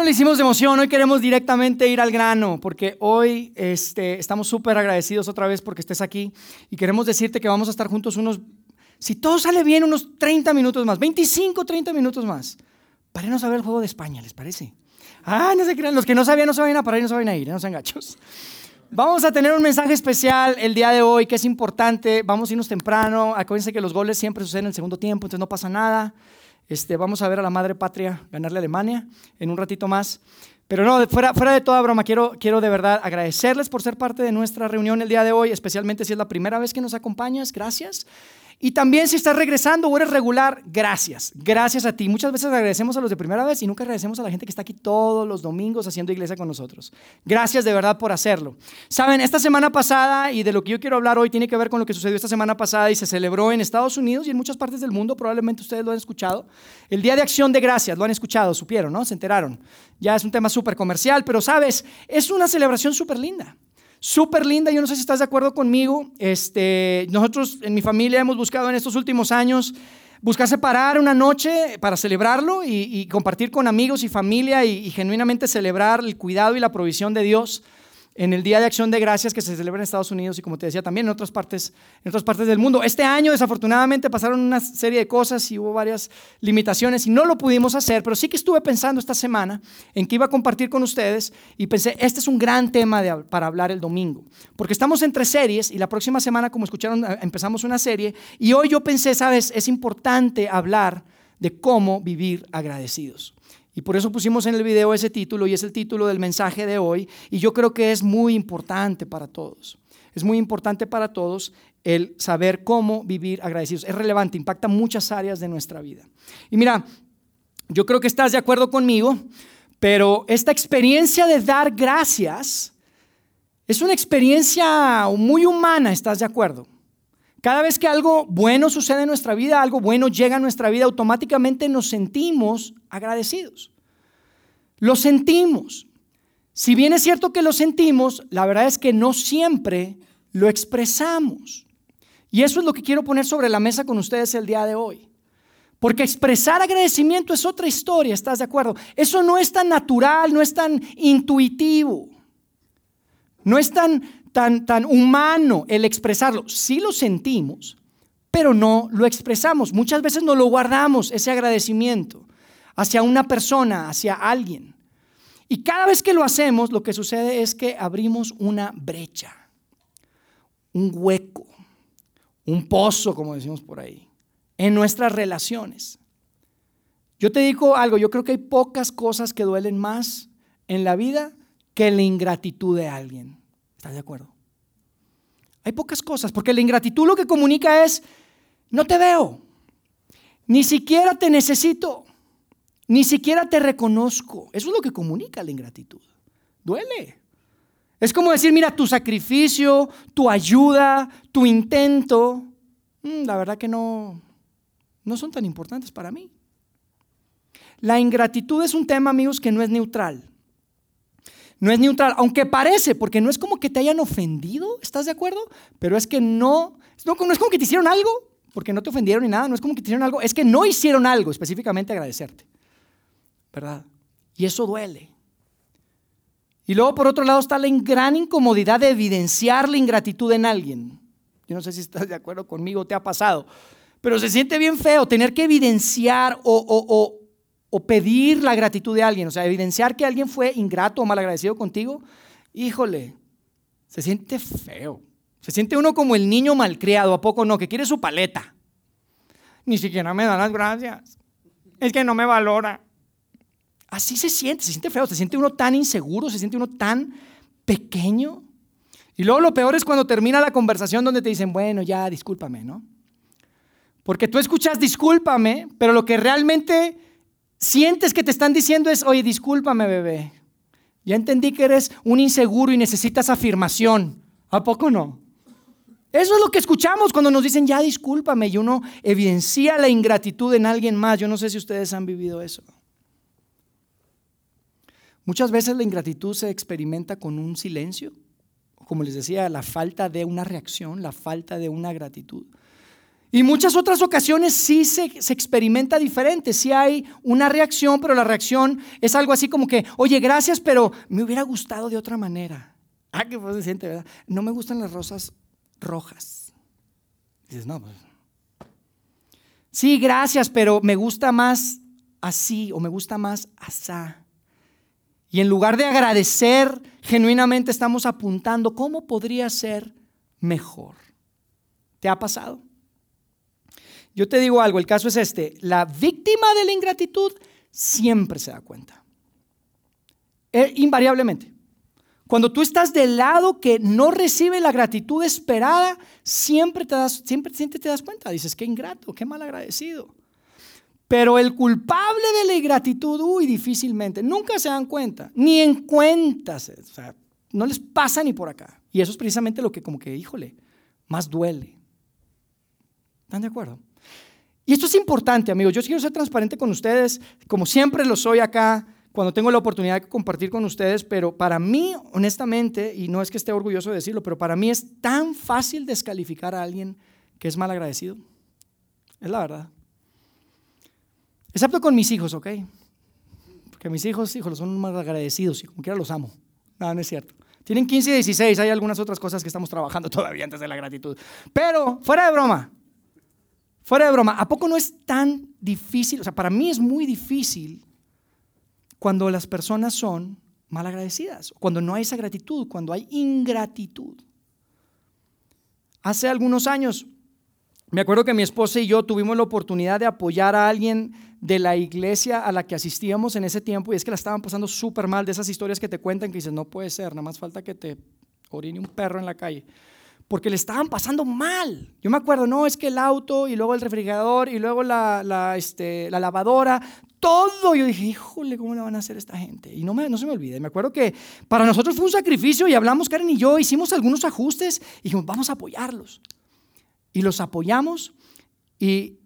[0.00, 4.48] No le hicimos de emoción, hoy queremos directamente ir al grano, porque hoy este, estamos
[4.48, 6.32] súper agradecidos otra vez porque estés aquí
[6.70, 8.40] y queremos decirte que vamos a estar juntos unos,
[8.98, 12.56] si todo sale bien, unos 30 minutos más, 25, 30 minutos más,
[13.12, 14.72] para irnos a ver el juego de España, ¿les parece?
[15.22, 17.12] Ah, no se crean, los que no sabían no se vayan a parar no se
[17.12, 17.52] vayan a ir, ¿eh?
[17.52, 18.16] no sean gachos.
[18.90, 22.54] Vamos a tener un mensaje especial el día de hoy que es importante, vamos a
[22.54, 25.68] irnos temprano, acuérdense que los goles siempre suceden en el segundo tiempo, entonces no pasa
[25.68, 26.14] nada.
[26.70, 29.06] Este, vamos a ver a la madre patria ganarle a Alemania
[29.40, 30.20] en un ratito más.
[30.68, 34.22] Pero no, fuera, fuera de toda broma, quiero, quiero de verdad agradecerles por ser parte
[34.22, 36.94] de nuestra reunión el día de hoy, especialmente si es la primera vez que nos
[36.94, 37.52] acompañas.
[37.52, 38.06] Gracias.
[38.62, 41.32] Y también si estás regresando o eres regular, gracias.
[41.34, 42.10] Gracias a ti.
[42.10, 44.50] Muchas veces agradecemos a los de primera vez y nunca agradecemos a la gente que
[44.50, 46.92] está aquí todos los domingos haciendo iglesia con nosotros.
[47.24, 48.58] Gracias de verdad por hacerlo.
[48.88, 51.70] Saben, esta semana pasada y de lo que yo quiero hablar hoy tiene que ver
[51.70, 54.36] con lo que sucedió esta semana pasada y se celebró en Estados Unidos y en
[54.36, 55.16] muchas partes del mundo.
[55.16, 56.46] Probablemente ustedes lo han escuchado.
[56.90, 59.06] El Día de Acción de Gracias, lo han escuchado, supieron, ¿no?
[59.06, 59.58] Se enteraron.
[60.00, 63.56] Ya es un tema súper comercial, pero sabes, es una celebración súper linda
[64.00, 64.72] súper linda.
[64.72, 66.10] Yo no sé si estás de acuerdo conmigo.
[66.18, 69.74] Este, nosotros en mi familia hemos buscado en estos últimos años
[70.22, 76.00] buscar separar una noche para celebrarlo y, compartir con amigos y familia y genuinamente celebrar
[76.00, 77.62] el cuidado y la provisión de Dios
[78.14, 80.58] en el Día de Acción de Gracias que se celebra en Estados Unidos y como
[80.58, 81.72] te decía también en otras partes,
[82.04, 82.82] en otras partes del mundo.
[82.82, 87.38] Este año desafortunadamente pasaron una serie de cosas y hubo varias limitaciones y no lo
[87.38, 89.60] pudimos hacer, pero sí que estuve pensando esta semana
[89.94, 93.46] en que iba a compartir con ustedes y pensé, este es un gran tema para
[93.46, 94.24] hablar el domingo,
[94.56, 98.52] porque estamos entre series y la próxima semana, como escucharon, eh, empezamos una serie y
[98.52, 101.04] hoy yo pensé, sabes, es importante hablar
[101.38, 103.34] de cómo vivir agradecidos.
[103.74, 106.66] Y por eso pusimos en el video ese título y es el título del mensaje
[106.66, 107.08] de hoy.
[107.30, 109.78] Y yo creo que es muy importante para todos.
[110.14, 111.52] Es muy importante para todos
[111.84, 113.84] el saber cómo vivir agradecidos.
[113.84, 116.02] Es relevante, impacta muchas áreas de nuestra vida.
[116.50, 116.84] Y mira,
[117.68, 119.16] yo creo que estás de acuerdo conmigo,
[119.78, 122.72] pero esta experiencia de dar gracias
[123.66, 126.66] es una experiencia muy humana, ¿estás de acuerdo?
[127.40, 130.84] Cada vez que algo bueno sucede en nuestra vida, algo bueno llega a nuestra vida,
[130.84, 133.72] automáticamente nos sentimos agradecidos.
[134.78, 135.86] Lo sentimos.
[136.52, 139.96] Si bien es cierto que lo sentimos, la verdad es que no siempre
[140.32, 141.66] lo expresamos.
[142.30, 144.74] Y eso es lo que quiero poner sobre la mesa con ustedes el día de
[144.74, 145.08] hoy.
[145.78, 148.76] Porque expresar agradecimiento es otra historia, ¿estás de acuerdo?
[148.94, 152.10] Eso no es tan natural, no es tan intuitivo,
[153.44, 156.48] no es tan tan, tan humano el expresarlo.
[156.48, 157.76] Sí lo sentimos,
[158.30, 159.72] pero no lo expresamos.
[159.72, 162.26] Muchas veces no lo guardamos, ese agradecimiento,
[162.76, 164.74] hacia una persona, hacia alguien.
[165.48, 169.50] Y cada vez que lo hacemos, lo que sucede es que abrimos una brecha,
[170.72, 171.46] un hueco,
[172.44, 174.08] un pozo, como decimos por ahí,
[174.56, 175.98] en nuestras relaciones.
[177.18, 180.30] Yo te digo algo, yo creo que hay pocas cosas que duelen más
[180.68, 181.32] en la vida
[181.74, 183.39] que la ingratitud de alguien.
[183.80, 184.28] ¿Estás de acuerdo?
[185.64, 188.02] Hay pocas cosas, porque la ingratitud lo que comunica es,
[188.68, 189.40] no te veo,
[190.46, 192.04] ni siquiera te necesito,
[192.88, 194.50] ni siquiera te reconozco.
[194.52, 196.02] Eso es lo que comunica la ingratitud.
[196.62, 197.18] Duele.
[197.98, 202.44] Es como decir, mira, tu sacrificio, tu ayuda, tu intento,
[203.00, 204.20] mm, la verdad que no,
[205.04, 206.30] no son tan importantes para mí.
[207.78, 210.29] La ingratitud es un tema, amigos, que no es neutral.
[211.60, 215.12] No es neutral, aunque parece, porque no es como que te hayan ofendido, ¿estás de
[215.12, 215.40] acuerdo?
[215.78, 218.10] Pero es que no, no, es como que te hicieron algo,
[218.54, 220.42] porque no te ofendieron ni nada, no es como que te hicieron algo, es que
[220.42, 222.46] no hicieron algo específicamente agradecerte,
[223.52, 223.84] ¿verdad?
[224.36, 225.10] Y eso duele.
[226.64, 230.98] Y luego por otro lado está la gran incomodidad de evidenciar la ingratitud en alguien.
[231.46, 233.44] Yo no sé si estás de acuerdo conmigo, te ha pasado,
[234.00, 237.19] pero se siente bien feo tener que evidenciar o, o o
[237.78, 242.02] pedir la gratitud de alguien, o sea, evidenciar que alguien fue ingrato o malagradecido contigo,
[242.52, 243.14] híjole,
[243.86, 245.00] se siente feo.
[245.40, 247.58] Se siente uno como el niño malcriado, ¿a poco no?
[247.58, 248.54] Que quiere su paleta.
[249.64, 251.18] Ni siquiera me da las gracias.
[251.78, 252.80] Es que no me valora.
[253.88, 257.14] Así se siente, se siente feo, se siente uno tan inseguro, se siente uno tan
[257.64, 258.42] pequeño.
[259.16, 262.64] Y luego lo peor es cuando termina la conversación donde te dicen, bueno, ya, discúlpame,
[262.64, 262.82] ¿no?
[264.02, 266.96] Porque tú escuchas discúlpame, pero lo que realmente
[267.60, 270.32] sientes que te están diciendo es, oye, discúlpame, bebé.
[271.04, 274.22] Ya entendí que eres un inseguro y necesitas afirmación.
[274.48, 275.20] ¿A poco no?
[276.12, 280.52] Eso es lo que escuchamos cuando nos dicen, ya discúlpame, y uno evidencia la ingratitud
[280.54, 281.20] en alguien más.
[281.20, 282.64] Yo no sé si ustedes han vivido eso.
[285.24, 288.12] Muchas veces la ingratitud se experimenta con un silencio,
[288.74, 292.46] como les decía, la falta de una reacción, la falta de una gratitud.
[293.32, 298.80] Y muchas otras ocasiones sí se, experimenta diferente, sí hay una reacción, pero la reacción
[299.00, 302.74] es algo así como que, oye, gracias, pero me hubiera gustado de otra manera.
[303.12, 304.06] Ah, qué se siente, ¿verdad?
[304.26, 305.32] No me gustan las rosas
[305.80, 306.52] rojas.
[307.48, 307.94] Dices, no, pues.
[309.70, 311.78] Sí, gracias, pero me gusta más
[312.20, 314.24] así o me gusta más asá.
[315.30, 319.94] Y en lugar de agradecer, genuinamente estamos apuntando cómo podría ser
[320.40, 320.96] mejor.
[322.00, 322.60] ¿Te ha pasado?
[324.20, 327.32] Yo te digo algo, el caso es este, la víctima de la ingratitud
[327.70, 329.02] siempre se da cuenta.
[330.52, 331.50] Eh, invariablemente.
[332.28, 337.54] Cuando tú estás del lado que no recibe la gratitud esperada, siempre te das, siempre,
[337.54, 338.28] siempre te das cuenta.
[338.28, 340.14] Dices, qué ingrato, qué mal agradecido.
[341.08, 346.70] Pero el culpable de la ingratitud, uy, difícilmente, nunca se dan cuenta, ni en cuentas,
[346.78, 347.14] o sea,
[347.52, 348.82] no les pasa ni por acá.
[348.92, 350.56] Y eso es precisamente lo que como que, híjole,
[351.08, 351.78] más duele.
[353.24, 353.78] ¿Están de acuerdo?
[354.64, 355.72] Y esto es importante, amigos.
[355.72, 360.00] Yo quiero ser transparente con ustedes, como siempre lo soy acá, cuando tengo la oportunidad
[360.00, 363.96] de compartir con ustedes, pero para mí, honestamente, y no es que esté orgulloso de
[363.96, 366.96] decirlo, pero para mí es tan fácil descalificar a alguien
[367.38, 368.16] que es mal agradecido.
[369.20, 369.68] Es la verdad.
[371.52, 372.46] Excepto con mis hijos, ¿ok?
[373.70, 376.30] Porque mis hijos, hijos, son más agradecidos y como quiera los amo.
[376.78, 377.34] No, no es cierto.
[377.64, 380.76] Tienen 15 y 16, hay algunas otras cosas que estamos trabajando todavía antes de la
[380.76, 381.16] gratitud.
[381.52, 382.70] Pero, fuera de broma,
[383.82, 386.20] fuera de broma, ¿a poco no es tan difícil?
[386.20, 387.84] O sea, para mí es muy difícil
[388.98, 390.38] cuando las personas son
[390.68, 394.22] mal agradecidas, cuando no hay esa gratitud, cuando hay ingratitud.
[396.02, 397.06] Hace algunos años,
[397.90, 401.58] me acuerdo que mi esposa y yo tuvimos la oportunidad de apoyar a alguien de
[401.58, 404.68] la iglesia a la que asistíamos en ese tiempo y es que la estaban pasando
[404.68, 407.38] súper mal de esas historias que te cuentan que dices, no puede ser, nada más
[407.38, 407.96] falta que te
[408.50, 409.64] orine un perro en la calle.
[410.30, 411.92] Porque le estaban pasando mal.
[412.00, 415.54] Yo me acuerdo, no, es que el auto y luego el refrigerador y luego la,
[415.56, 416.80] este, la lavadora,
[417.18, 417.74] todo.
[417.74, 419.74] Yo dije, híjole, ¿cómo le van a hacer esta gente?
[419.74, 420.60] Y no, me, se me olvide.
[420.60, 421.12] Me acuerdo que
[421.48, 425.26] para nosotros fue un sacrificio y hablamos, Karen y yo, hicimos algunos ajustes y dijimos,
[425.26, 426.20] vamos a apoyarlos
[427.12, 428.14] y los apoyamos
[428.78, 429.16] y,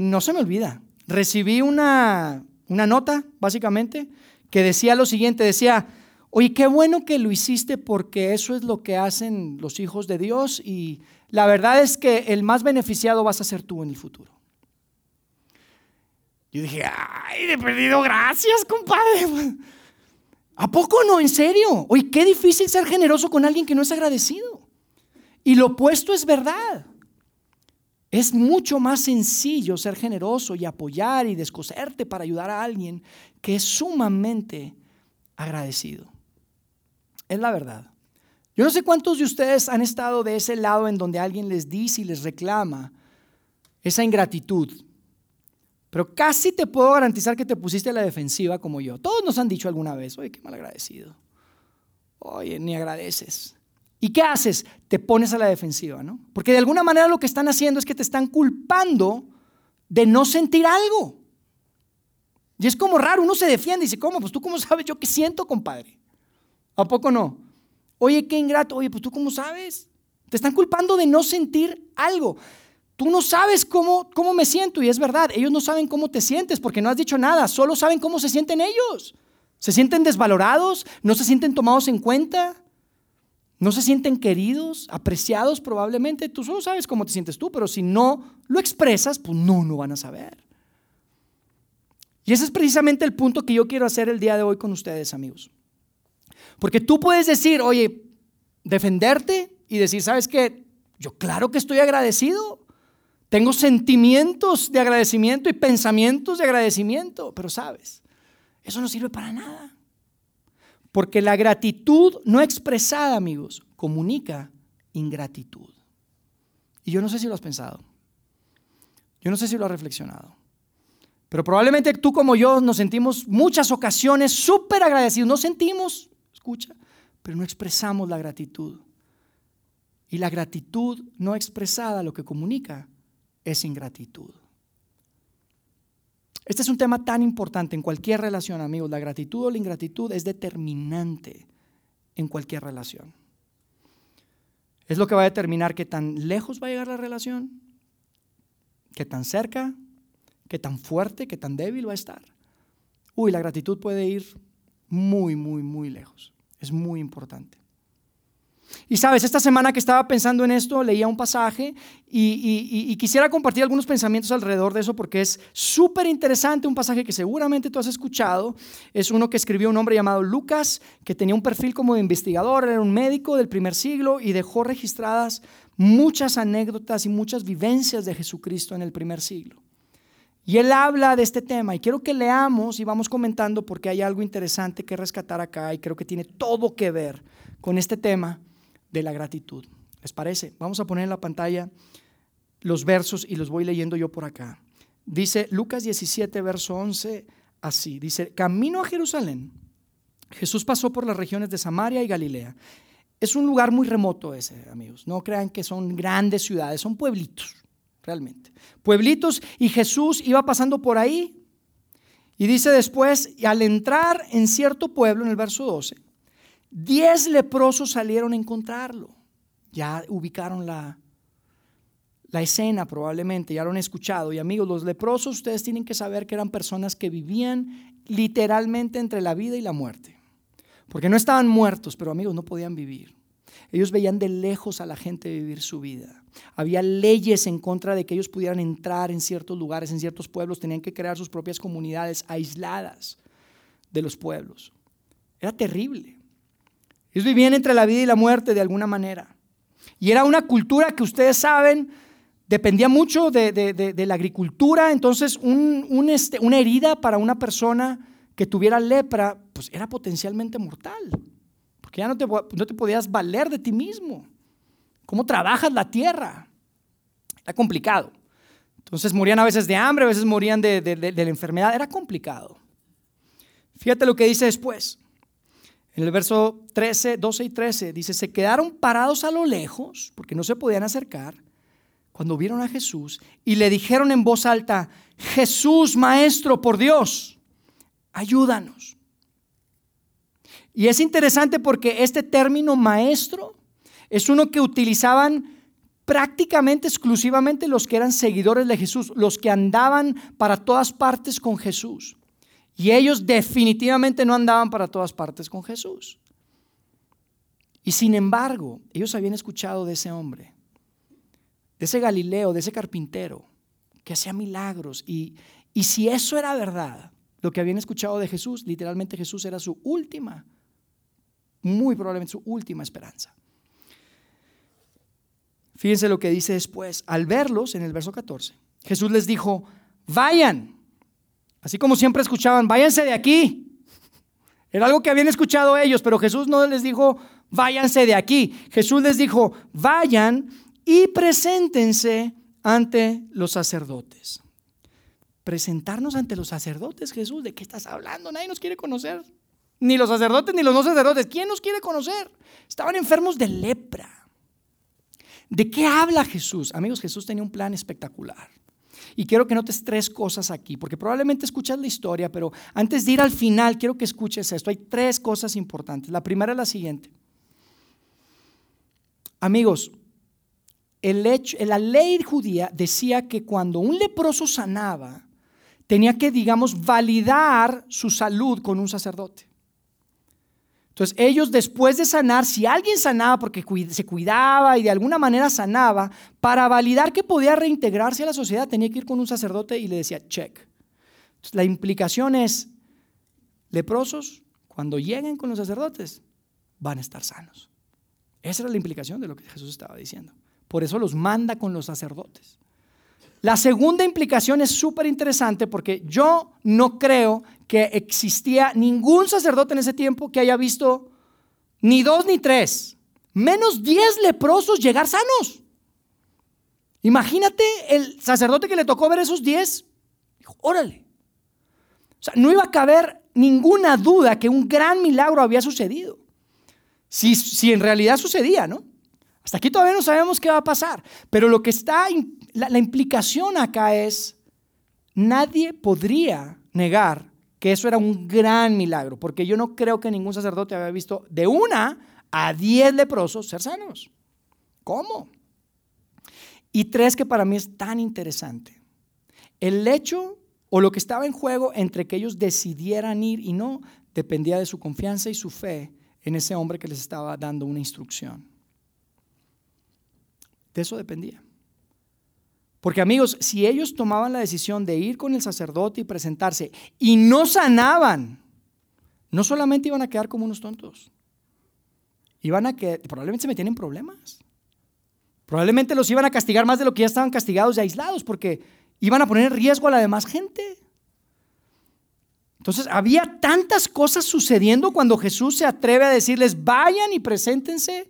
[0.00, 0.80] no se me olvida.
[1.06, 4.08] Recibí una, una nota, básicamente,
[4.48, 5.86] que decía lo siguiente, decía,
[6.34, 10.16] oye, qué bueno que lo hiciste porque eso es lo que hacen los hijos de
[10.16, 13.96] Dios y la verdad es que el más beneficiado vas a ser tú en el
[13.96, 14.32] futuro.
[16.50, 19.26] Yo dije, ay, de perdido, gracias, compadre.
[20.56, 21.20] ¿A poco no?
[21.20, 21.86] ¿En serio?
[21.88, 24.66] Oye, qué difícil ser generoso con alguien que no es agradecido.
[25.44, 26.86] Y lo opuesto es verdad.
[28.10, 33.02] Es mucho más sencillo ser generoso y apoyar y descoserte para ayudar a alguien
[33.42, 34.74] que es sumamente
[35.36, 36.11] agradecido.
[37.32, 37.86] Es la verdad.
[38.54, 41.70] Yo no sé cuántos de ustedes han estado de ese lado en donde alguien les
[41.70, 42.92] dice y les reclama
[43.82, 44.70] esa ingratitud.
[45.88, 48.98] Pero casi te puedo garantizar que te pusiste a la defensiva como yo.
[48.98, 51.16] Todos nos han dicho alguna vez, oye, qué mal agradecido.
[52.18, 53.56] Oye, ni agradeces.
[53.98, 54.66] ¿Y qué haces?
[54.88, 56.20] Te pones a la defensiva, ¿no?
[56.34, 59.24] Porque de alguna manera lo que están haciendo es que te están culpando
[59.88, 61.18] de no sentir algo.
[62.58, 64.20] Y es como raro, uno se defiende y dice, ¿cómo?
[64.20, 66.01] Pues tú cómo sabes yo qué siento, compadre.
[66.76, 67.38] ¿A poco no?
[67.98, 68.76] Oye, qué ingrato.
[68.76, 69.88] Oye, pues tú cómo sabes.
[70.28, 72.36] Te están culpando de no sentir algo.
[72.96, 76.20] Tú no sabes cómo, cómo me siento y es verdad, ellos no saben cómo te
[76.20, 79.14] sientes porque no has dicho nada, solo saben cómo se sienten ellos.
[79.58, 82.56] Se sienten desvalorados, no se sienten tomados en cuenta.
[83.58, 86.28] No se sienten queridos, apreciados probablemente.
[86.28, 89.76] Tú solo sabes cómo te sientes tú, pero si no lo expresas, pues no, no
[89.76, 90.36] van a saber.
[92.24, 94.72] Y ese es precisamente el punto que yo quiero hacer el día de hoy con
[94.72, 95.52] ustedes, amigos.
[96.62, 98.04] Porque tú puedes decir, oye,
[98.62, 100.64] defenderte y decir, ¿sabes qué?
[100.96, 102.64] Yo claro que estoy agradecido.
[103.28, 108.00] Tengo sentimientos de agradecimiento y pensamientos de agradecimiento, pero sabes,
[108.62, 109.76] eso no sirve para nada.
[110.92, 114.52] Porque la gratitud no expresada, amigos, comunica
[114.92, 115.68] ingratitud.
[116.84, 117.80] Y yo no sé si lo has pensado.
[119.20, 120.36] Yo no sé si lo has reflexionado.
[121.28, 125.26] Pero probablemente tú como yo nos sentimos muchas ocasiones súper agradecidos.
[125.26, 126.08] Nos sentimos,
[126.42, 126.74] escucha,
[127.22, 128.80] pero no expresamos la gratitud.
[130.08, 132.88] Y la gratitud no expresada lo que comunica
[133.44, 134.30] es ingratitud.
[136.44, 138.90] Este es un tema tan importante en cualquier relación, amigos.
[138.90, 141.46] La gratitud o la ingratitud es determinante
[142.16, 143.14] en cualquier relación.
[144.88, 147.62] es lo que va a determinar qué tan lejos va a llegar la relación,
[148.94, 149.72] qué tan cerca,
[150.48, 152.22] qué tan fuerte, qué tan débil va a estar.
[153.14, 154.36] Uy, la gratitud puede ir
[154.88, 156.31] muy, muy, muy lejos.
[156.62, 157.58] Es muy importante.
[158.88, 161.74] Y sabes, esta semana que estaba pensando en esto, leía un pasaje
[162.08, 167.12] y, quisiera compartir algunos pensamientos alrededor de eso porque es súper interesante, un pasaje que
[167.12, 168.54] seguramente tú has escuchado.
[168.94, 172.80] Es uno que escribió un hombre llamado Lucas, que tenía un perfil como investigador, era
[172.80, 175.42] un médico del primer siglo y dejó registradas
[175.76, 179.62] muchas anécdotas y muchas vivencias de Jesucristo en el primer siglo.
[180.44, 184.02] Y él habla de este tema y quiero que leamos y vamos comentando porque hay
[184.02, 187.22] algo interesante que rescatar acá y creo que tiene todo que ver
[187.60, 188.40] con este tema
[188.90, 189.64] de la gratitud.
[190.00, 190.52] ¿Les parece?
[190.58, 191.70] Vamos a poner en la pantalla
[192.60, 194.60] los versos y los voy leyendo yo por acá.
[195.06, 197.24] Dice Lucas 17, verso 11,
[197.60, 197.98] así.
[198.00, 199.52] Dice, camino a Jerusalén,
[200.30, 202.56] Jesús pasó por las regiones de Samaria y Galilea.
[203.20, 205.06] Es un lugar muy remoto ese, amigos.
[205.06, 207.54] No crean que son grandes ciudades, son pueblitos,
[208.02, 208.52] realmente.
[208.82, 211.38] Pueblitos y Jesús iba pasando por ahí.
[212.38, 215.96] Y dice después, y al entrar en cierto pueblo, en el verso 12,
[216.74, 219.14] Diez leprosos salieron a encontrarlo.
[219.72, 220.98] Ya ubicaron la,
[222.28, 224.32] la escena probablemente, ya lo han escuchado.
[224.32, 229.20] Y amigos, los leprosos ustedes tienen que saber que eran personas que vivían literalmente entre
[229.20, 230.16] la vida y la muerte.
[230.88, 233.14] Porque no estaban muertos, pero amigos, no podían vivir.
[233.70, 236.21] Ellos veían de lejos a la gente vivir su vida.
[236.56, 240.60] Había leyes en contra de que ellos pudieran entrar en ciertos lugares, en ciertos pueblos.
[240.60, 243.18] Tenían que crear sus propias comunidades aisladas
[243.90, 244.72] de los pueblos.
[245.40, 246.16] Era terrible.
[247.12, 249.36] Ellos vivían entre la vida y la muerte de alguna manera.
[249.98, 251.90] Y era una cultura que ustedes saben,
[252.48, 255.38] dependía mucho de, la agricultura, entonces
[256.08, 261.10] este, una herida para una persona que tuviera lepra, pues era potencialmente mortal,
[261.80, 264.26] porque ya no te, no te podías valer de ti mismo.
[265.06, 266.48] ¿Cómo trabajas la tierra?
[267.42, 268.12] Era complicado.
[268.78, 272.58] Entonces morían a veces de hambre, a veces morían de la enfermedad, era complicado.
[273.76, 274.98] Fíjate lo que dice después.
[275.94, 280.34] En el verso 13, 12 y 13 dice, se quedaron parados a lo lejos, porque
[280.34, 281.34] no se podían acercar,
[282.12, 287.38] cuando vieron a Jesús y le dijeron en voz alta, Jesús, Maestro, por Dios,
[288.12, 288.96] ayúdanos.
[290.74, 293.54] Y es interesante porque este término maestro
[294.12, 295.56] es uno que utilizaban
[296.04, 301.56] prácticamente exclusivamente los que eran seguidores de Jesús, los que andaban para todas partes con
[301.56, 302.18] Jesús.
[302.76, 306.18] Y ellos definitivamente no andaban para todas partes con Jesús.
[307.82, 310.52] Y sin embargo, ellos habían escuchado de ese hombre,
[311.78, 313.46] de ese Galileo, de ese carpintero,
[314.04, 315.04] que hacía milagros.
[315.06, 315.36] Y,
[315.72, 319.80] y si eso era verdad, lo que habían escuchado de Jesús, literalmente Jesús era su
[319.82, 320.44] última,
[321.62, 323.34] muy probablemente su última esperanza.
[325.82, 327.02] Fíjense lo que dice después.
[327.08, 329.64] Al verlos, en el verso 14, Jesús les dijo,
[330.06, 330.72] vayan
[331.62, 333.68] Así como siempre escuchaban, váyanse de aquí.
[334.70, 337.18] Era algo que habían escuchado ellos, pero Jesús no les dijo,
[337.50, 338.52] váyanse de aquí.
[338.70, 340.50] Jesús les dijo, vayan
[340.84, 344.40] y preséntense ante los sacerdotes.
[345.44, 348.32] Presentarnos ante los sacerdotes, Jesús, ¿de qué estás hablando?
[348.32, 349.22] Nadie nos quiere conocer.
[349.78, 351.26] Ni los sacerdotes ni los no sacerdotes.
[351.26, 352.30] ¿Quién nos quiere conocer?
[352.68, 354.21] Estaban enfermos de lepra.
[355.52, 356.72] ¿De qué habla Jesús?
[356.74, 358.48] Amigos, Jesús tenía un plan espectacular.
[359.14, 363.12] Y quiero que notes tres cosas aquí, porque probablemente escuchas la historia, pero antes de
[363.12, 364.70] ir al final, quiero que escuches esto.
[364.70, 366.10] Hay tres cosas importantes.
[366.10, 367.10] La primera es la siguiente.
[369.40, 369.92] Amigos,
[371.02, 375.26] el hecho, la ley judía decía que cuando un leproso sanaba,
[375.86, 379.51] tenía que, digamos, validar su salud con un sacerdote.
[381.02, 385.50] Entonces ellos después de sanar, si alguien sanaba porque se cuidaba y de alguna manera
[385.50, 389.76] sanaba, para validar que podía reintegrarse a la sociedad tenía que ir con un sacerdote
[389.78, 390.60] y le decía, check.
[391.54, 392.68] la implicación es,
[393.70, 396.22] leprosos, cuando lleguen con los sacerdotes,
[396.78, 397.68] van a estar sanos.
[398.40, 400.32] Esa era la implicación de lo que Jesús estaba diciendo.
[400.68, 402.60] Por eso los manda con los sacerdotes.
[403.42, 409.80] La segunda implicación es súper interesante porque yo no creo que existía ningún sacerdote en
[409.80, 411.10] ese tiempo que haya visto
[411.80, 412.96] ni dos ni tres,
[413.34, 415.60] menos diez leprosos llegar sanos.
[417.02, 419.84] Imagínate el sacerdote que le tocó ver esos diez.
[420.38, 421.04] Dijo, órale.
[422.20, 426.16] O sea, no iba a caber ninguna duda que un gran milagro había sucedido.
[427.08, 428.84] Si, si en realidad sucedía, ¿no?
[429.44, 431.02] Hasta aquí todavía no sabemos qué va a pasar.
[431.30, 432.06] Pero lo que está,
[432.52, 434.36] la, la implicación acá es,
[435.14, 440.34] nadie podría negar que eso era un gran milagro, porque yo no creo que ningún
[440.34, 444.10] sacerdote había visto de una a diez leprosos ser sanos.
[444.82, 445.30] ¿Cómo?
[446.72, 448.82] Y tres que para mí es tan interesante.
[449.60, 450.38] El hecho
[450.70, 453.80] o lo que estaba en juego entre que ellos decidieran ir y no
[454.14, 457.78] dependía de su confianza y su fe en ese hombre que les estaba dando una
[457.78, 458.51] instrucción.
[460.74, 461.42] De eso dependía.
[462.80, 467.16] Porque amigos, si ellos tomaban la decisión de ir con el sacerdote y presentarse y
[467.16, 468.42] no sanaban,
[469.30, 471.12] no solamente iban a quedar como unos tontos,
[472.40, 474.40] iban a que probablemente se metían en problemas.
[475.46, 478.62] Probablemente los iban a castigar más de lo que ya estaban castigados y aislados, porque
[479.00, 480.78] iban a poner en riesgo a la demás gente.
[482.58, 488.08] Entonces había tantas cosas sucediendo cuando Jesús se atreve a decirles, vayan y preséntense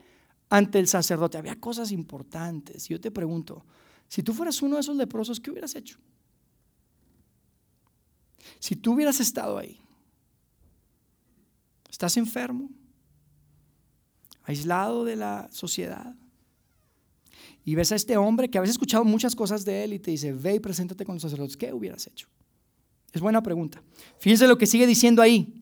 [0.53, 1.39] ante el sacerdote.
[1.39, 2.87] Había cosas importantes.
[2.87, 3.65] Yo te pregunto,
[4.07, 5.99] si tú fueras uno de esos leprosos, ¿qué hubieras hecho?
[8.59, 9.81] Si tú hubieras estado ahí,
[11.89, 12.69] estás enfermo,
[14.43, 16.15] aislado de la sociedad,
[17.65, 20.35] y ves a este hombre que habéis escuchado muchas cosas de él y te dice,
[20.35, 22.29] ve y preséntate con los sacerdotes, ¿qué hubieras hecho?
[23.11, 23.83] Es buena pregunta.
[24.19, 25.62] Fíjense lo que sigue diciendo ahí.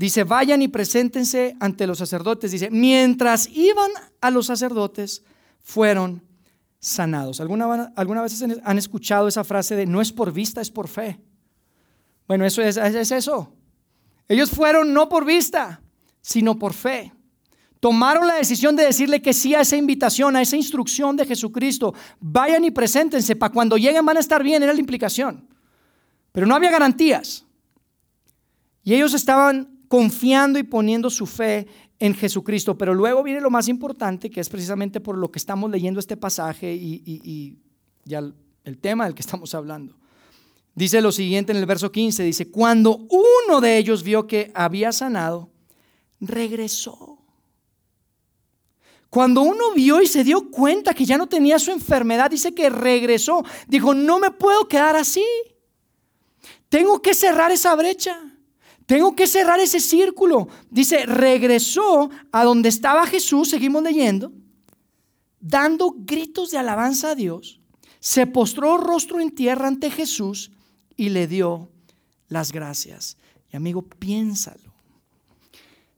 [0.00, 2.50] Dice, vayan y preséntense ante los sacerdotes.
[2.52, 3.90] Dice, mientras iban
[4.22, 5.22] a los sacerdotes,
[5.60, 6.22] fueron
[6.78, 7.38] sanados.
[7.38, 11.20] ¿Alguna, ¿Alguna vez han escuchado esa frase de no es por vista, es por fe?
[12.26, 13.52] Bueno, eso es, es eso.
[14.26, 15.82] Ellos fueron no por vista,
[16.22, 17.12] sino por fe.
[17.78, 21.92] Tomaron la decisión de decirle que sí a esa invitación, a esa instrucción de Jesucristo.
[22.20, 25.46] Vayan y preséntense, para cuando lleguen van a estar bien, era la implicación.
[26.32, 27.44] Pero no había garantías.
[28.82, 31.66] Y ellos estaban confiando y poniendo su fe
[31.98, 32.78] en Jesucristo.
[32.78, 36.16] Pero luego viene lo más importante, que es precisamente por lo que estamos leyendo este
[36.16, 37.58] pasaje y,
[38.04, 39.96] ya el, tema del que estamos hablando.
[40.76, 44.92] Dice lo siguiente en el verso 15, dice, cuando uno de ellos vio que había
[44.92, 45.50] sanado,
[46.20, 47.18] regresó.
[49.08, 52.70] Cuando uno vio y se dio cuenta que ya no tenía su enfermedad, dice que
[52.70, 53.44] regresó.
[53.66, 55.26] Dijo, no me puedo quedar así.
[56.68, 58.29] Tengo que cerrar esa brecha.
[58.90, 60.48] Tengo que cerrar ese círculo.
[60.68, 64.32] Dice, regresó a donde estaba Jesús, seguimos leyendo,
[65.38, 67.60] dando gritos de alabanza a Dios,
[68.00, 70.50] se postró rostro en tierra ante Jesús
[70.96, 71.70] y le dio
[72.26, 73.16] las gracias.
[73.52, 74.74] Y amigo, piénsalo.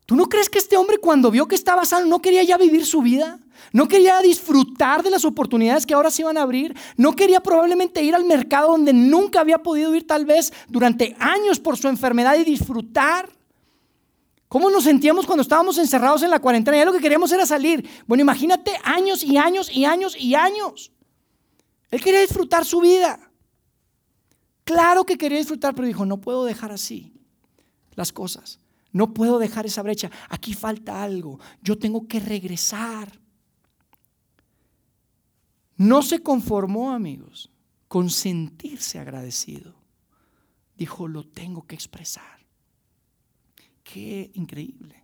[0.04, 2.84] ¿Tú no crees que este hombre cuando vio que estaba sano no quería ya vivir
[2.84, 3.40] su vida?
[3.72, 6.74] ¿No quería disfrutar de las oportunidades que ahora se iban a abrir?
[6.96, 11.60] ¿No quería probablemente ir al mercado donde nunca había podido ir tal vez durante años
[11.60, 13.30] por su enfermedad y disfrutar?
[14.48, 16.76] ¿Cómo nos sentíamos cuando estábamos encerrados en la cuarentena?
[16.76, 17.88] Ya lo que queríamos era salir.
[18.06, 20.92] Bueno, imagínate años y años y años y años.
[21.90, 23.18] Él quería disfrutar su vida.
[24.64, 27.14] Claro que quería disfrutar, pero dijo, no puedo dejar así
[27.94, 28.58] las cosas.
[28.92, 30.10] No puedo dejar esa brecha.
[30.28, 31.40] Aquí falta algo.
[31.62, 33.21] Yo tengo que regresar.
[35.82, 37.50] No se conformó, amigos,
[37.88, 39.74] con sentirse agradecido.
[40.76, 42.46] Dijo, lo tengo que expresar.
[43.82, 45.02] Qué increíble.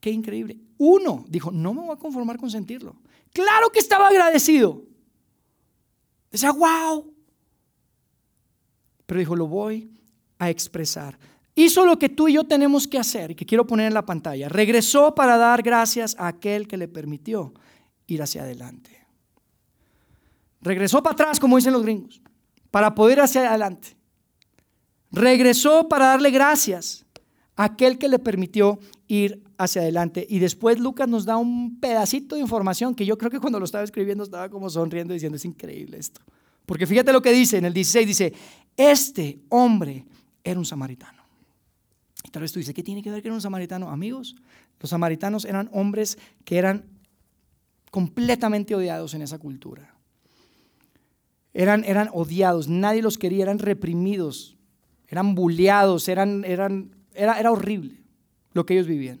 [0.00, 0.58] Qué increíble.
[0.78, 2.96] Uno dijo, no me voy a conformar con sentirlo.
[3.32, 4.82] Claro que estaba agradecido.
[6.30, 7.12] Decía, wow.
[9.06, 9.90] Pero dijo, lo voy
[10.38, 11.18] a expresar
[11.64, 14.06] hizo lo que tú y yo tenemos que hacer y que quiero poner en la
[14.06, 14.48] pantalla.
[14.48, 17.52] Regresó para dar gracias a aquel que le permitió
[18.06, 18.97] ir hacia adelante.
[20.60, 22.20] Regresó para atrás, como dicen los gringos,
[22.70, 23.96] para poder hacia adelante.
[25.10, 27.06] Regresó para darle gracias
[27.56, 30.26] a aquel que le permitió ir hacia adelante.
[30.28, 33.64] Y después Lucas nos da un pedacito de información que yo creo que cuando lo
[33.64, 36.20] estaba escribiendo estaba como sonriendo diciendo, es increíble esto.
[36.66, 38.32] Porque fíjate lo que dice en el 16, dice,
[38.76, 40.04] este hombre
[40.44, 41.22] era un samaritano.
[42.22, 43.90] Y tal vez tú dices, ¿qué tiene que ver con un samaritano?
[43.90, 44.36] Amigos,
[44.78, 46.84] los samaritanos eran hombres que eran
[47.90, 49.97] completamente odiados en esa cultura.
[51.58, 54.56] Eran, eran odiados, nadie los quería, eran reprimidos,
[55.08, 58.00] eran bulleados, eran, eran, era, era horrible
[58.52, 59.20] lo que ellos vivían.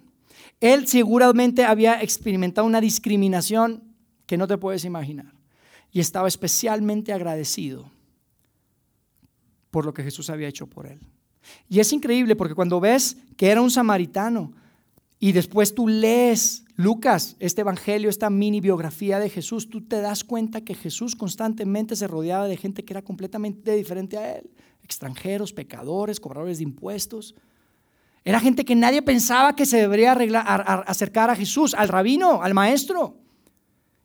[0.60, 3.82] Él seguramente había experimentado una discriminación
[4.24, 5.32] que no te puedes imaginar
[5.90, 7.90] y estaba especialmente agradecido
[9.72, 11.00] por lo que Jesús había hecho por él.
[11.68, 14.52] Y es increíble porque cuando ves que era un samaritano
[15.20, 20.22] y después tú lees Lucas, este evangelio, esta mini biografía de Jesús, tú te das
[20.22, 24.50] cuenta que Jesús constantemente se rodeaba de gente que era completamente diferente a él,
[24.84, 27.34] extranjeros, pecadores, cobradores de impuestos.
[28.24, 33.16] Era gente que nadie pensaba que se debería acercar a Jesús, al rabino, al maestro.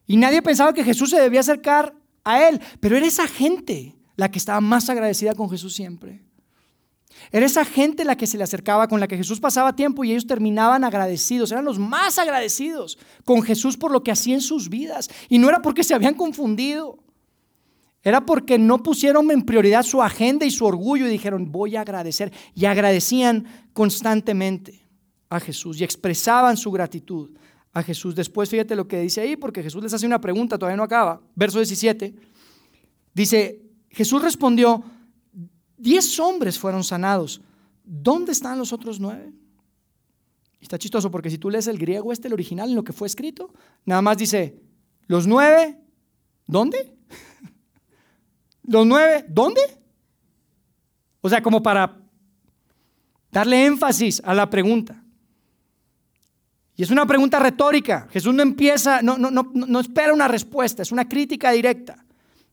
[0.08, 2.60] Y nadie pensaba que Jesús se debía acercar a él.
[2.80, 6.24] Pero era esa gente la que estaba más agradecida con Jesús siempre.
[7.30, 10.12] Era esa gente la que se le acercaba, con la que Jesús pasaba tiempo y
[10.12, 14.68] ellos terminaban agradecidos, eran los más agradecidos con Jesús por lo que hacía en sus
[14.68, 15.08] vidas.
[15.28, 16.98] Y no era porque se habían confundido,
[18.02, 21.80] era porque no pusieron en prioridad su agenda y su orgullo y dijeron, voy a
[21.80, 22.32] agradecer.
[22.54, 24.86] Y agradecían constantemente
[25.30, 27.30] a Jesús y expresaban su gratitud
[27.72, 28.14] a Jesús.
[28.14, 31.22] Después fíjate lo que dice ahí, porque Jesús les hace una pregunta, todavía no acaba.
[31.34, 32.14] Verso 17.
[33.14, 34.84] Dice, Jesús respondió,
[35.84, 37.42] diez hombres fueron sanados.
[37.84, 39.32] ¿Dónde están los otros nueve?
[40.58, 43.06] Está chistoso porque si tú lees el griego este, el original, en lo que fue
[43.06, 43.52] escrito,
[43.84, 44.58] nada más dice,
[45.06, 45.78] los nueve,
[46.46, 46.96] ¿dónde?
[48.66, 49.60] Los nueve, ¿dónde?
[51.20, 52.00] O sea, como para
[53.30, 55.04] darle énfasis a la pregunta.
[56.74, 58.08] Y es una pregunta retórica.
[58.10, 62.06] Jesús no empieza, no, no, no, no espera una respuesta, es una crítica directa.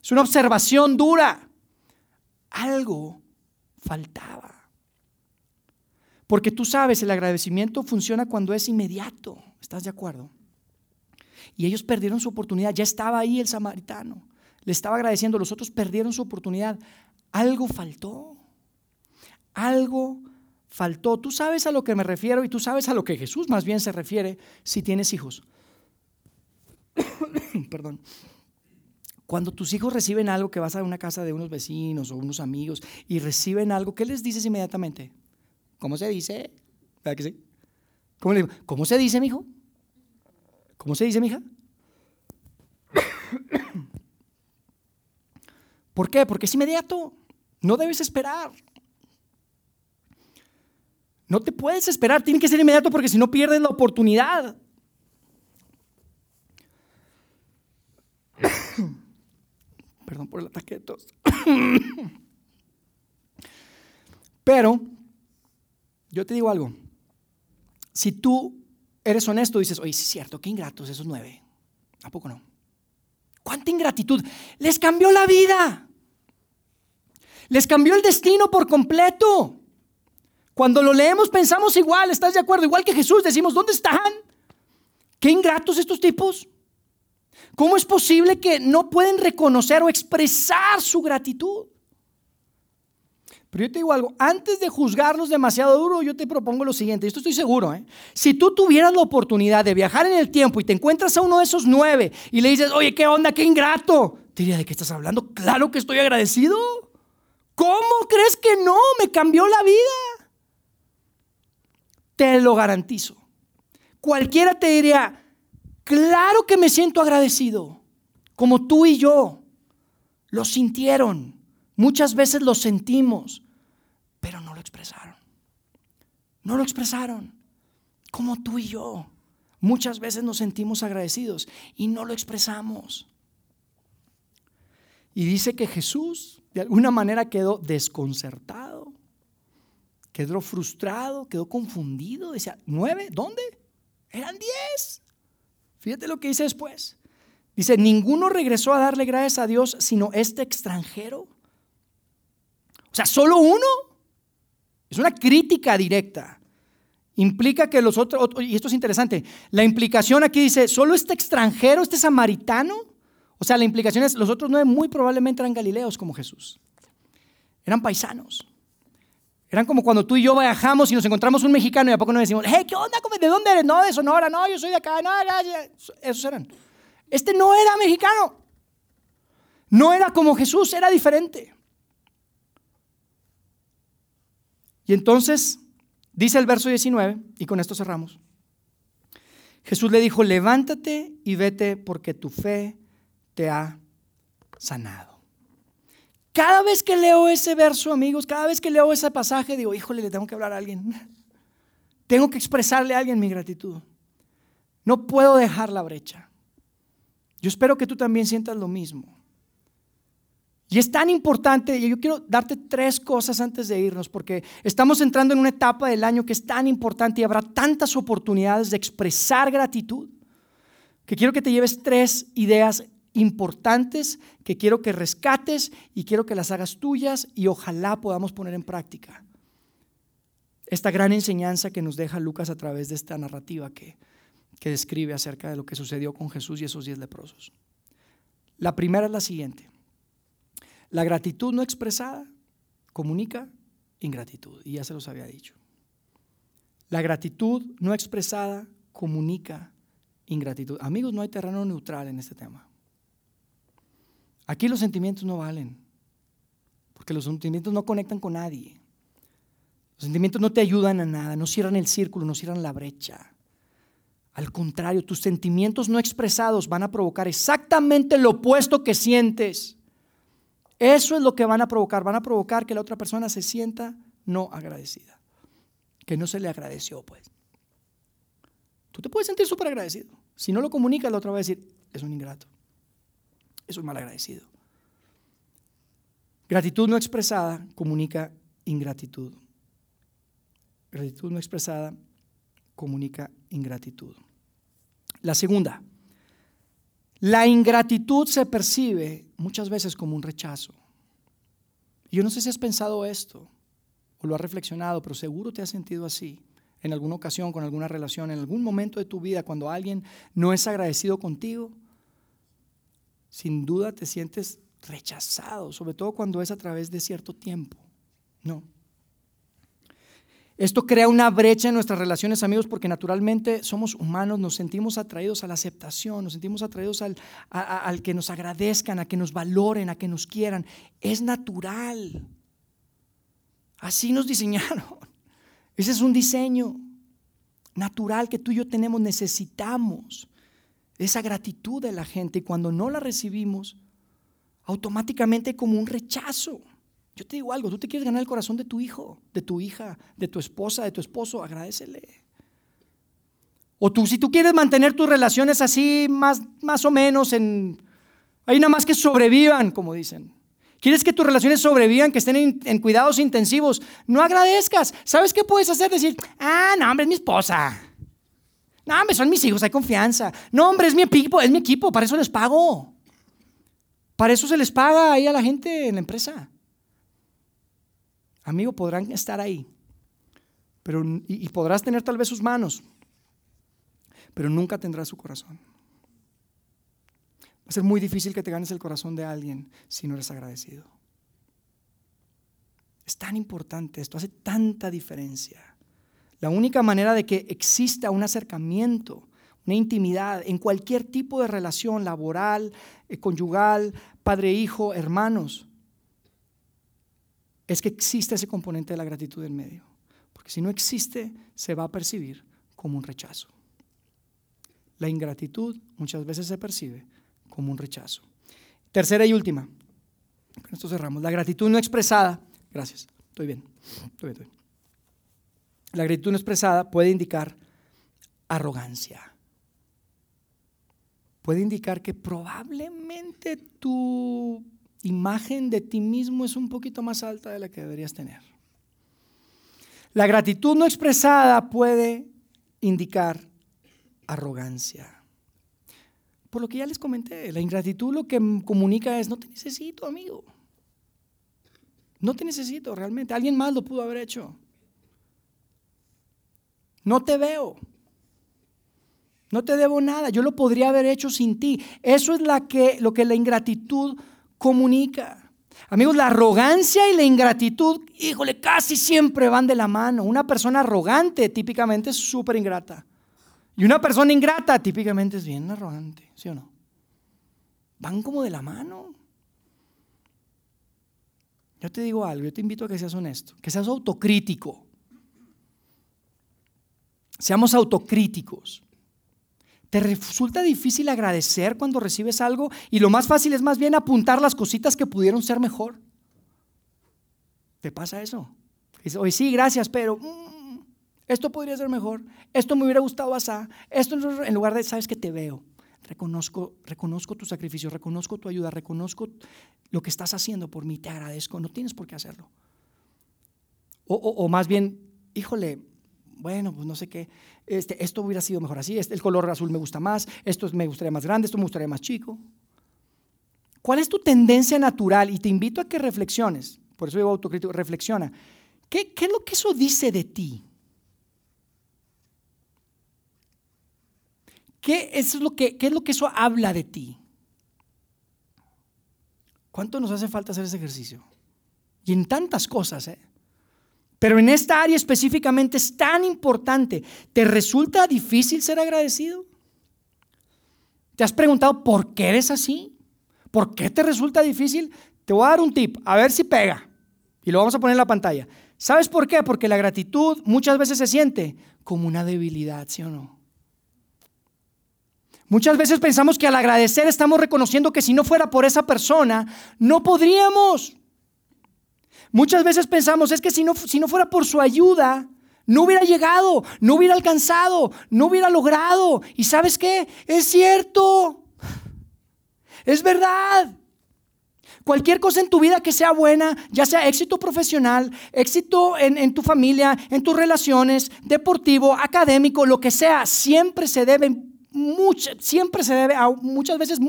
[0.04, 1.48] Es una observación dura.
[2.50, 3.21] Algo
[3.82, 4.70] faltaba.
[6.28, 9.44] Porque tú sabes, el agradecimiento funciona cuando es inmediato.
[9.60, 10.30] ¿Estás de acuerdo?
[11.58, 12.74] Y ellos perdieron su oportunidad.
[12.74, 14.32] Ya estaba ahí el samaritano
[14.64, 16.80] le estaba agradeciendo, los otros perdieron su oportunidad.
[17.32, 18.38] Algo faltó.
[19.54, 20.20] Algo
[20.68, 21.20] faltó.
[21.20, 23.66] Tú sabes a lo que me refiero y tú sabes a lo que Jesús más
[23.66, 25.44] bien se refiere si tienes hijos.
[27.70, 28.00] Perdón.
[29.32, 32.42] Cuando tus hijos reciben algo que vas a una casa de unos vecinos o unos
[32.42, 35.10] amigos y reciben algo, ¿qué les dices inmediatamente?
[35.80, 36.52] ¿Cómo se dice?
[38.66, 39.46] ¿Cómo se dice, mijo?
[40.76, 41.42] ¿Cómo se dice, mija?
[45.94, 46.26] ¿Por qué?
[46.26, 47.14] Porque es inmediato.
[47.62, 48.52] No debes esperar.
[51.30, 54.58] No te puedes esperar, tiene que ser inmediato porque si no pierdes la oportunidad.
[60.12, 61.08] Perdón por el ataque de tos.
[64.44, 64.82] Pero,
[66.10, 66.74] yo te digo algo.
[67.94, 68.54] Si tú
[69.06, 71.42] eres honesto, dices, oye, sí es cierto, qué ingratos esos nueve.
[72.04, 72.42] ¿A poco no?
[73.42, 74.22] ¿Cuánta ingratitud?
[74.60, 75.88] Les cambió la vida.
[77.48, 79.62] Les cambió el destino por completo.
[80.54, 82.66] Cuando lo leemos pensamos igual, ¿estás de acuerdo?
[82.66, 84.12] Igual que Jesús, decimos, ¿dónde están?
[85.22, 86.50] Qué ingratos estos tipos.
[87.56, 91.66] ¿Cómo es posible que no pueden reconocer o expresar su gratitud?
[93.52, 97.06] Pero yo te digo algo, antes de juzgarlos demasiado duro, yo te propongo lo siguiente,
[97.06, 97.84] esto estoy seguro, ¿eh?
[98.14, 101.40] si tú tuvieras la oportunidad de viajar en el tiempo y te encuentras a uno
[101.40, 103.34] de esos nueve y le dices, oye, ¿qué onda?
[103.34, 104.18] ¿Qué ingrato?
[104.34, 105.28] Te diría, ¿de qué estás hablando?
[105.34, 106.58] Claro que estoy agradecido.
[107.56, 108.78] ¿Cómo crees que no?
[109.00, 110.32] Me cambió la vida.
[112.16, 113.18] Te lo garantizo.
[114.00, 115.21] Cualquiera te diría,
[115.84, 117.82] claro que me siento agradecido,
[118.36, 119.44] como tú y yo.
[120.30, 121.40] Lo sintieron.
[121.76, 123.44] Muchas veces lo sentimos,
[124.20, 125.16] pero no lo expresaron.
[126.44, 127.34] No lo expresaron,
[128.12, 129.08] como tú y yo.
[129.60, 133.08] Muchas veces nos sentimos agradecidos y no lo expresamos.
[135.14, 138.92] Y dice que Jesús de alguna manera quedó desconcertado,
[140.12, 142.32] quedó frustrado, quedó confundido.
[142.32, 143.10] Decía, ¿nueve?
[143.12, 143.42] ¿Dónde?
[144.10, 145.02] Eran diez.
[145.82, 146.96] Fíjate lo que dice después.
[147.56, 151.22] Dice, ninguno regresó a darle gracias a Dios sino este extranjero.
[151.22, 153.66] O sea, solo uno.
[154.92, 156.40] Es una crítica directa.
[157.16, 161.82] Implica que los otros, y esto es interesante, la implicación aquí dice, solo este extranjero,
[161.82, 162.76] este samaritano,
[163.38, 166.60] o sea, la implicación es, los otros nueve muy probablemente eran galileos como Jesús.
[167.66, 168.48] Eran paisanos.
[169.52, 172.14] Eran como cuando tú y yo viajamos y nos encontramos un mexicano y a poco
[172.14, 172.98] nos decimos, hey, ¿qué onda?
[173.20, 173.66] ¿De dónde eres?
[173.66, 175.12] No, de Sonora, no, yo soy de acá, no,
[176.02, 176.48] esos eran.
[177.10, 178.38] Este no era mexicano.
[179.70, 181.54] No era como Jesús, era diferente.
[184.86, 185.60] Y entonces,
[186.14, 188.20] dice el verso 19, y con esto cerramos.
[189.66, 192.78] Jesús le dijo, levántate y vete porque tu fe
[193.34, 193.78] te ha
[194.58, 195.11] sanado.
[196.34, 200.02] Cada vez que leo ese verso, amigos, cada vez que leo ese pasaje, digo, híjole,
[200.02, 200.94] le tengo que hablar a alguien.
[202.08, 203.82] Tengo que expresarle a alguien mi gratitud.
[204.84, 206.30] No puedo dejar la brecha.
[207.42, 209.18] Yo espero que tú también sientas lo mismo.
[210.70, 215.02] Y es tan importante, y yo quiero darte tres cosas antes de irnos, porque estamos
[215.02, 218.78] entrando en una etapa del año que es tan importante y habrá tantas oportunidades de
[218.78, 220.10] expresar gratitud,
[221.06, 226.36] que quiero que te lleves tres ideas importantes que quiero que rescates y quiero que
[226.36, 229.24] las hagas tuyas y ojalá podamos poner en práctica
[230.72, 233.98] esta gran enseñanza que nos deja Lucas a través de esta narrativa que,
[234.58, 237.52] que describe acerca de lo que sucedió con Jesús y esos diez leprosos.
[238.58, 239.70] La primera es la siguiente.
[240.90, 242.26] La gratitud no expresada
[242.94, 243.50] comunica
[244.00, 244.62] ingratitud.
[244.64, 245.56] Y ya se los había dicho.
[246.90, 249.74] La gratitud no expresada comunica
[250.28, 250.78] ingratitud.
[250.80, 252.68] Amigos, no hay terreno neutral en este tema.
[254.52, 255.78] Aquí los sentimientos no valen,
[256.94, 258.82] porque los sentimientos no conectan con nadie.
[259.94, 263.34] Los sentimientos no te ayudan a nada, no cierran el círculo, no cierran la brecha.
[264.34, 269.78] Al contrario, tus sentimientos no expresados van a provocar exactamente lo opuesto que sientes.
[270.78, 272.04] Eso es lo que van a provocar.
[272.04, 275.22] Van a provocar que la otra persona se sienta no agradecida.
[276.06, 277.32] Que no se le agradeció, pues.
[278.92, 280.10] Tú te puedes sentir súper agradecido.
[280.36, 282.48] Si no lo comunicas, la otra va a decir, es un ingrato.
[283.72, 284.46] Es un mal agradecido.
[286.50, 288.30] Gratitud no expresada comunica
[288.66, 289.34] ingratitud.
[290.92, 291.96] Gratitud no expresada
[292.76, 294.14] comunica ingratitud.
[295.22, 295.82] La segunda,
[297.22, 300.74] la ingratitud se percibe muchas veces como un rechazo.
[302.12, 303.48] Yo no sé si has pensado esto
[304.20, 306.40] o lo has reflexionado, pero seguro te has sentido así
[306.82, 310.04] en alguna ocasión, con alguna relación, en algún momento de tu vida, cuando alguien
[310.34, 311.72] no es agradecido contigo,
[313.32, 317.78] sin duda te sientes rechazado, sobre todo cuando es a través de cierto tiempo.
[318.44, 318.62] No.
[320.58, 325.44] Esto crea una brecha en nuestras relaciones, amigos, porque naturalmente somos humanos, nos sentimos atraídos
[325.44, 327.16] a la aceptación, nos sentimos atraídos al,
[327.50, 330.66] al que nos agradezcan, a que nos valoren, a que nos quieran.
[331.00, 332.28] Es natural.
[333.80, 334.84] Así nos diseñaron.
[335.78, 336.76] Ese es un diseño
[337.74, 340.28] natural que tú y yo tenemos, necesitamos
[341.06, 343.78] esa gratitud de la gente y cuando no la recibimos,
[344.66, 346.62] automáticamente como un rechazo.
[347.16, 349.60] Yo te digo algo, tú te quieres ganar el corazón de tu hijo, de tu
[349.60, 352.02] hija, de tu esposa, de tu esposo, agradecele.
[353.80, 357.82] O tú, si tú quieres mantener tus relaciones así, más, más o menos en...
[358.46, 360.34] Hay nada más que sobrevivan, como dicen.
[360.80, 363.82] ¿Quieres que tus relaciones sobrevivan, que estén en, en, cuidados intensivos?
[364.08, 364.94] No agradezcas.
[365.04, 365.90] ¿Sabes qué puedes hacer?
[365.90, 367.91] Decir, ah, no, hombre, es mi esposa.
[368.86, 370.32] No, hombre, son mis hijos, hay confianza.
[370.52, 372.94] No, hombre, es mi equipo, es mi equipo, para eso les pago.
[374.16, 376.50] Para eso se les paga ahí a la gente en la empresa.
[378.44, 379.68] Amigo, podrán estar ahí.
[380.84, 382.82] Pero, y, y podrás tener tal vez sus manos,
[384.34, 385.60] pero nunca tendrás su corazón.
[387.44, 390.32] Va a ser muy difícil que te ganes el corazón de alguien si no eres
[390.32, 390.86] agradecido.
[393.06, 395.71] Es tan importante esto, hace tanta diferencia.
[396.42, 399.28] La única manera de que exista un acercamiento,
[399.66, 402.74] una intimidad en cualquier tipo de relación laboral,
[403.08, 405.68] eh, conyugal, padre-hijo, hermanos,
[407.68, 409.84] es que existe ese componente de la gratitud en medio.
[410.34, 412.44] Porque si no existe, se va a percibir
[412.76, 413.48] como un rechazo.
[414.98, 417.06] La ingratitud muchas veces se percibe
[417.50, 418.24] como un rechazo.
[418.92, 419.68] Tercera y última.
[420.62, 421.22] Con esto cerramos.
[421.22, 422.42] La gratitud no expresada.
[422.72, 423.08] Gracias.
[423.30, 423.64] Estoy bien.
[423.84, 424.61] Estoy bien, estoy bien.
[425.94, 427.58] La gratitud no expresada puede indicar
[428.48, 429.34] arrogancia.
[431.42, 434.64] Puede indicar que probablemente tu
[435.04, 438.42] imagen de ti mismo es un poquito más alta de la que deberías tener.
[440.14, 442.28] La gratitud no expresada puede
[442.82, 443.50] indicar
[444.28, 445.24] arrogancia.
[446.50, 450.06] Por lo que ya les comenté, la ingratitud lo que comunica es, no te necesito,
[450.06, 450.44] amigo.
[452.20, 453.34] No te necesito realmente.
[453.34, 454.56] Alguien más lo pudo haber hecho.
[457.04, 457.76] No te veo.
[459.52, 460.30] No te debo nada.
[460.30, 461.84] Yo lo podría haber hecho sin ti.
[462.02, 464.18] Eso es lo que la ingratitud
[464.58, 465.52] comunica.
[465.90, 470.24] Amigos, la arrogancia y la ingratitud, híjole, casi siempre van de la mano.
[470.24, 473.06] Una persona arrogante típicamente es súper ingrata.
[473.76, 476.70] Y una persona ingrata típicamente es bien arrogante, ¿sí o no?
[478.00, 479.14] Van como de la mano.
[481.80, 484.86] Yo te digo algo, yo te invito a que seas honesto, que seas autocrítico.
[487.42, 488.84] Seamos autocríticos.
[489.90, 492.70] ¿Te resulta difícil agradecer cuando recibes algo?
[492.92, 496.00] Y lo más fácil es más bien apuntar las cositas que pudieron ser mejor.
[497.82, 498.56] ¿Te pasa eso?
[499.04, 500.82] Dices, oye, sí, gracias, pero mm,
[501.28, 502.24] esto podría ser mejor.
[502.54, 503.52] Esto me hubiera gustado así.
[503.90, 505.64] Esto en lugar de, sabes que te veo.
[506.04, 509.30] Reconozco, reconozco tu sacrificio, reconozco tu ayuda, reconozco
[509.90, 511.60] lo que estás haciendo por mí, te agradezco.
[511.60, 512.50] No tienes por qué hacerlo.
[514.06, 515.00] O, o más bien,
[515.34, 515.80] híjole,
[516.42, 517.30] bueno, pues no sé qué,
[517.68, 520.88] este, esto hubiera sido mejor así, este, el color azul me gusta más, esto me
[520.88, 522.40] gustaría más grande, esto me gustaría más chico.
[523.82, 525.30] ¿Cuál es tu tendencia natural?
[525.30, 528.32] Y te invito a que reflexiones, por eso digo autocrítico, reflexiona.
[528.90, 530.64] ¿Qué, ¿Qué es lo que eso dice de ti?
[534.82, 537.18] ¿Qué es, lo que, ¿Qué es lo que eso habla de ti?
[539.70, 541.24] ¿Cuánto nos hace falta hacer ese ejercicio?
[542.04, 543.20] Y en tantas cosas, ¿eh?
[544.22, 547.04] Pero en esta área específicamente es tan importante.
[547.34, 549.48] ¿Te resulta difícil ser agradecido?
[551.16, 552.96] ¿Te has preguntado por qué eres así?
[553.50, 554.92] ¿Por qué te resulta difícil?
[555.26, 556.88] Te voy a dar un tip, a ver si pega.
[557.44, 558.48] Y lo vamos a poner en la pantalla.
[558.78, 559.42] ¿Sabes por qué?
[559.42, 563.40] Porque la gratitud muchas veces se siente como una debilidad, ¿sí o no?
[565.48, 569.48] Muchas veces pensamos que al agradecer estamos reconociendo que si no fuera por esa persona,
[569.80, 570.96] no podríamos.
[572.32, 575.28] Muchas veces pensamos, es que si no, si no fuera por su ayuda,
[575.66, 579.22] no hubiera llegado, no hubiera alcanzado, no hubiera logrado.
[579.36, 580.08] ¿Y sabes qué?
[580.28, 581.44] Es cierto.
[582.86, 583.74] Es verdad.
[584.84, 589.44] Cualquier cosa en tu vida que sea buena, ya sea éxito profesional, éxito en, tu
[589.44, 594.36] familia, en tus relaciones, deportivo, académico, lo que sea, siempre se debe,
[595.40, 597.00] siempre se debe a muchas veces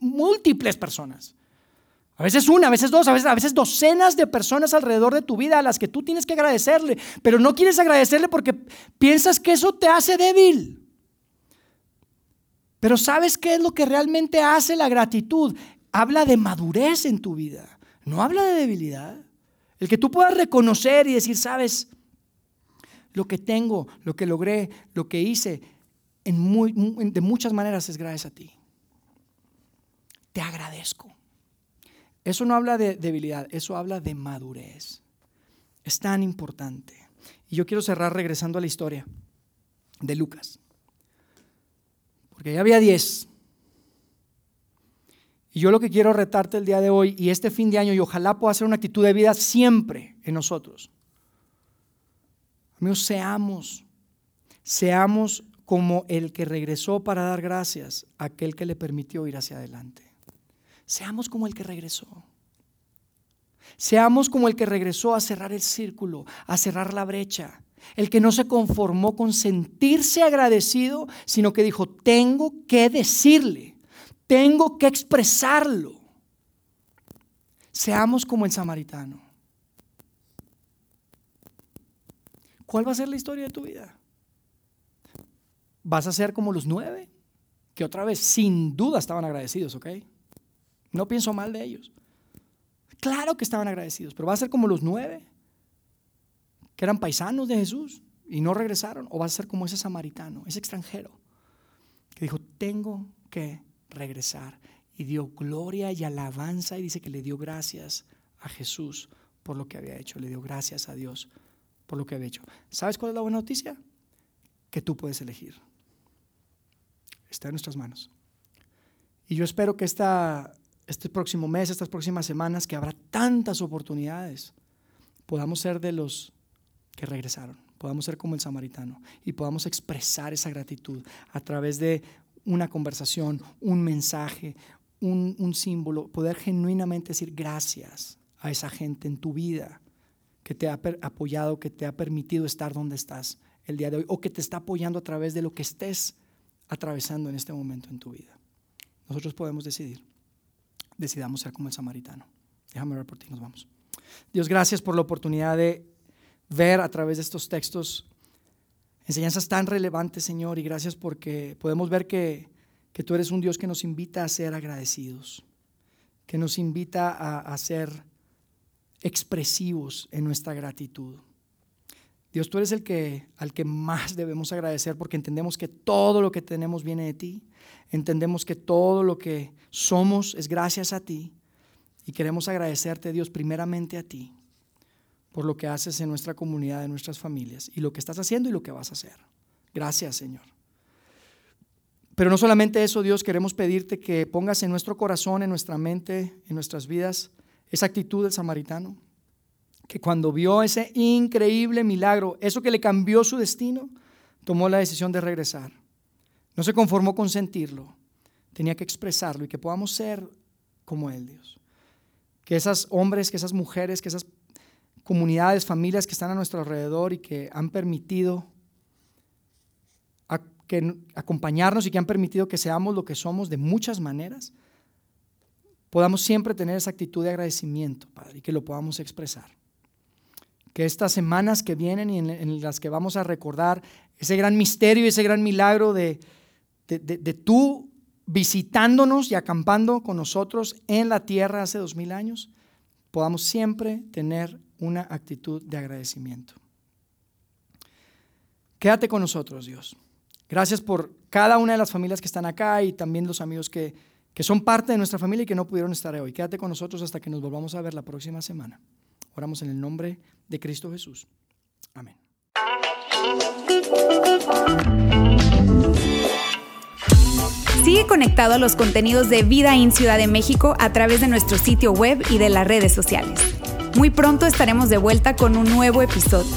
[0.00, 1.34] múltiples personas.
[2.18, 5.60] A veces una, a veces dos, a veces, docenas de personas alrededor de tu vida
[5.60, 8.54] a las que tú tienes que agradecerle, pero no quieres agradecerle porque
[8.98, 10.84] piensas que eso te hace débil.
[12.80, 15.56] Pero ¿sabes qué es lo que realmente hace la gratitud?
[15.92, 19.16] Habla de madurez en tu vida, no habla de debilidad.
[19.78, 21.86] El que tú puedas reconocer y decir, sabes,
[23.12, 25.62] lo que tengo, lo que logré, lo que hice,
[26.24, 28.50] en de muchas maneras es gracias a ti.
[30.32, 31.17] Te agradezco.
[32.28, 35.00] Eso no habla de debilidad, eso habla de madurez.
[35.82, 37.08] Es tan importante.
[37.48, 39.06] Y yo quiero cerrar regresando a la historia
[40.02, 40.60] de Lucas.
[42.28, 43.28] Porque ya había 10.
[45.54, 47.94] Y yo lo que quiero retarte el día de hoy y este fin de año,
[47.94, 50.90] y ojalá pueda ser una actitud de vida siempre en nosotros.
[52.78, 53.86] Amigos, seamos,
[54.62, 59.56] seamos como el que regresó para dar gracias a aquel que le permitió ir hacia
[59.56, 60.07] adelante.
[60.88, 62.06] Seamos como el que regresó.
[63.76, 67.60] Seamos como el que regresó a cerrar el círculo, a cerrar la brecha.
[67.94, 73.76] El que no se conformó con sentirse agradecido, sino que dijo, tengo que decirle,
[74.26, 76.00] tengo que expresarlo.
[77.70, 79.20] Seamos como el samaritano.
[82.64, 83.94] ¿Cuál va a ser la historia de tu vida?
[85.82, 87.10] ¿Vas a ser como los nueve?
[87.74, 89.86] Que otra vez, sin duda, estaban agradecidos, ¿ok?
[90.92, 91.92] No pienso mal de ellos.
[93.00, 95.24] Claro que estaban agradecidos, pero va a ser como los nueve,
[96.74, 100.44] que eran paisanos de Jesús y no regresaron, o va a ser como ese samaritano,
[100.46, 101.10] ese extranjero,
[102.14, 104.58] que dijo, tengo que regresar.
[104.96, 108.04] Y dio gloria y alabanza y dice que le dio gracias
[108.40, 109.08] a Jesús
[109.44, 111.28] por lo que había hecho, le dio gracias a Dios
[111.86, 112.42] por lo que había hecho.
[112.68, 113.76] ¿Sabes cuál es la buena noticia?
[114.70, 115.54] Que tú puedes elegir.
[117.30, 118.10] Está en nuestras manos.
[119.28, 120.52] Y yo espero que esta
[120.88, 124.54] este próximo mes, estas próximas semanas, que habrá tantas oportunidades,
[125.26, 126.32] podamos ser de los
[126.96, 132.02] que regresaron, podamos ser como el samaritano y podamos expresar esa gratitud a través de
[132.46, 134.56] una conversación, un mensaje,
[135.00, 139.82] un, símbolo, poder genuinamente decir gracias a esa gente en tu vida
[140.42, 144.04] que te ha apoyado, que te ha permitido estar donde estás el día de hoy
[144.08, 146.16] o que te está apoyando a través de lo que estés
[146.68, 148.40] atravesando en este momento en tu vida.
[149.06, 150.02] Nosotros podemos decidir
[150.98, 152.26] decidamos ser como el samaritano.
[152.74, 153.66] Déjame ver por ti, nos vamos.
[154.32, 155.86] Dios, gracias por la oportunidad de
[156.50, 158.06] ver a través de estos textos
[159.06, 162.50] enseñanzas tan relevantes, Señor, y gracias porque podemos ver que,
[162.92, 165.44] que tú eres un Dios que nos invita a ser agradecidos,
[166.26, 168.04] que nos invita a ser
[169.00, 171.16] expresivos en nuestra gratitud.
[172.32, 176.30] Dios, tú eres el que al que más debemos agradecer porque entendemos que todo lo
[176.30, 177.42] que tenemos viene de ti.
[177.90, 181.32] Entendemos que todo lo que somos es gracias a ti
[182.04, 184.34] y queremos agradecerte, Dios, primeramente a ti
[185.32, 188.48] por lo que haces en nuestra comunidad, en nuestras familias y lo que estás haciendo
[188.48, 189.14] y lo que vas a hacer.
[189.72, 190.42] Gracias, Señor.
[192.14, 196.34] Pero no solamente eso, Dios, queremos pedirte que pongas en nuestro corazón, en nuestra mente,
[196.48, 197.30] en nuestras vidas,
[197.70, 198.96] esa actitud del samaritano
[199.88, 203.88] que cuando vio ese increíble milagro, eso que le cambió su destino,
[204.44, 205.72] tomó la decisión de regresar.
[206.54, 207.96] No se conformó con sentirlo,
[208.52, 210.28] tenía que expresarlo y que podamos ser
[210.84, 211.58] como Él, Dios.
[212.44, 214.26] Que esos hombres, que esas mujeres, que esas
[215.04, 218.46] comunidades, familias que están a nuestro alrededor y que han permitido
[221.14, 224.52] acompañarnos y que han permitido que seamos lo que somos de muchas maneras,
[225.88, 229.57] podamos siempre tener esa actitud de agradecimiento, Padre, y que lo podamos expresar
[230.78, 233.82] que estas semanas que vienen y en, las que vamos a recordar
[234.16, 236.20] ese gran misterio y ese gran milagro de,
[236.86, 237.90] de, tú
[238.26, 242.48] visitándonos y acampando con nosotros en la tierra hace dos mil años,
[243.10, 246.54] podamos siempre tener una actitud de agradecimiento.
[248.78, 249.96] Quédate con nosotros, Dios.
[250.48, 253.96] Gracias por cada una de las familias que están acá y también los amigos que,
[254.32, 256.32] que son parte de nuestra familia y que no pudieron estar hoy.
[256.32, 258.80] Quédate con nosotros hasta que nos volvamos a ver la próxima semana.
[259.38, 260.18] Oramos en el nombre
[260.48, 261.28] de Cristo Jesús.
[261.94, 262.16] Amén.
[267.84, 271.56] Sigue conectado a los contenidos de Vida en Ciudad de México a través de nuestro
[271.56, 273.38] sitio web y de las redes sociales.
[273.96, 276.56] Muy pronto estaremos de vuelta con un nuevo episodio.